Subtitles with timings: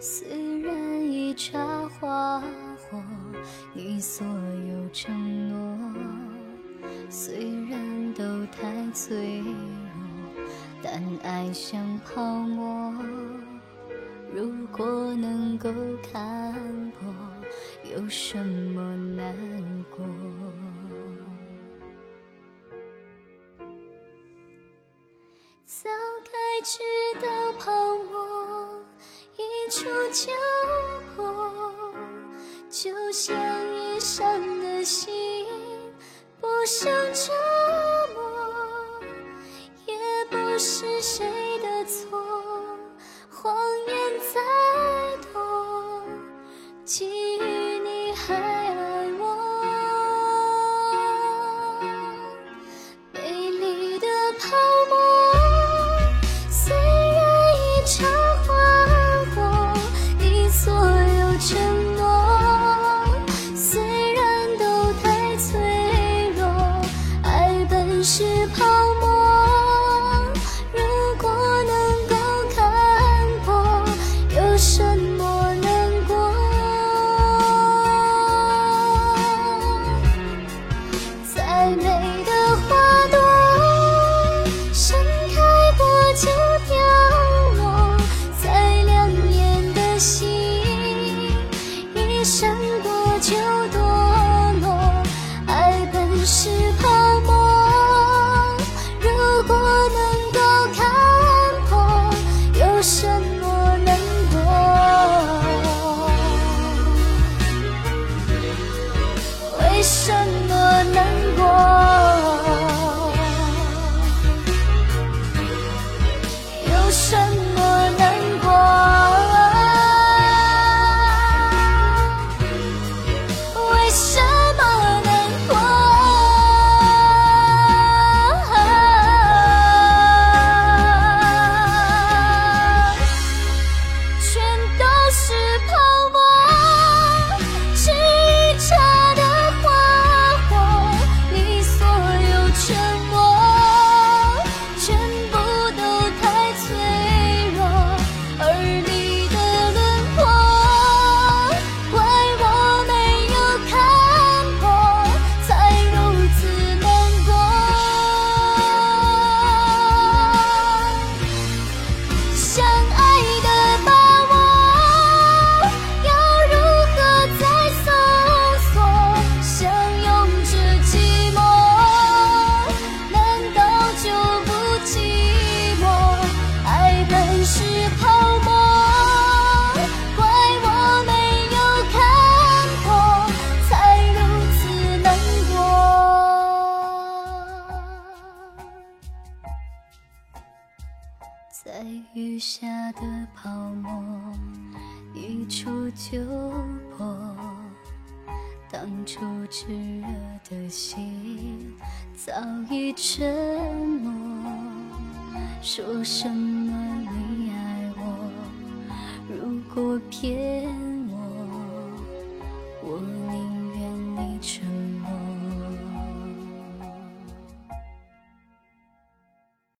[0.00, 3.02] 虽然一刹花火，
[3.72, 5.76] 你所有承诺，
[7.10, 7.36] 虽
[7.68, 9.52] 然都太脆弱，
[10.80, 12.94] 但爱像泡沫。
[14.32, 15.68] 如果能够
[16.12, 16.54] 看
[16.92, 17.12] 破，
[17.92, 19.34] 有什么难
[19.90, 20.06] 过？
[25.66, 25.90] 早
[26.24, 26.30] 该
[26.64, 26.78] 知
[27.20, 28.17] 道泡沫
[30.10, 30.32] 就，
[32.70, 33.36] 就像
[33.74, 35.46] 已伤的心，
[36.40, 37.32] 不想折
[38.14, 39.00] 磨，
[39.86, 39.94] 也
[40.30, 42.18] 不是谁的错。
[43.30, 43.54] 谎
[43.86, 43.96] 言
[44.32, 44.40] 再
[45.32, 46.02] 多，
[46.84, 47.04] 给
[47.38, 48.67] 予你还
[109.88, 110.37] 生
[191.68, 191.84] 在
[192.14, 193.02] 雨下的
[193.34, 194.32] 泡沫，
[195.14, 196.18] 一触就
[196.96, 197.36] 破。
[198.72, 199.20] 当初
[199.50, 200.06] 炽热
[200.48, 201.76] 的心
[202.16, 202.32] 早
[202.70, 203.22] 已沉
[204.00, 204.50] 默。
[205.60, 208.30] 说什么你爱我？
[209.28, 210.47] 如果骗。